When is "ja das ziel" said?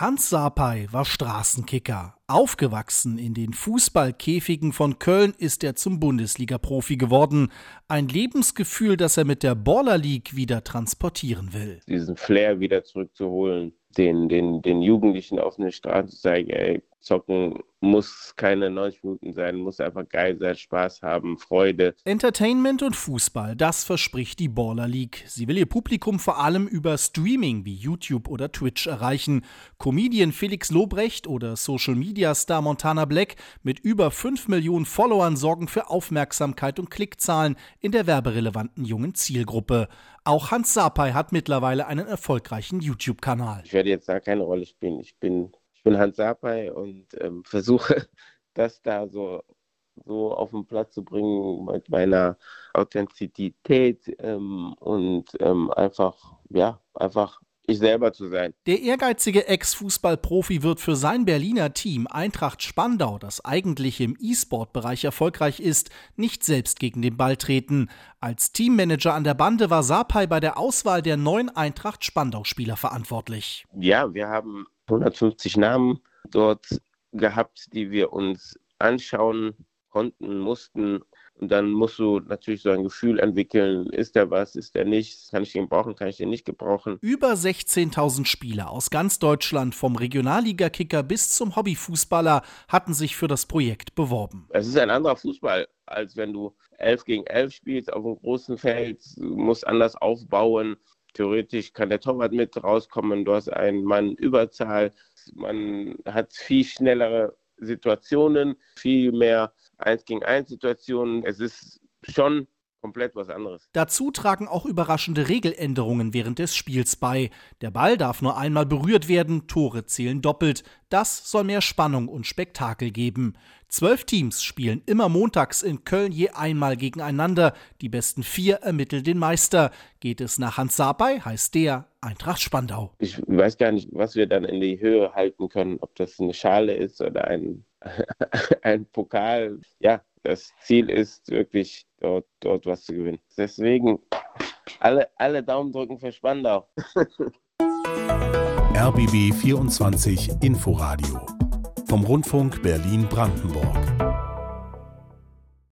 139.78-140.90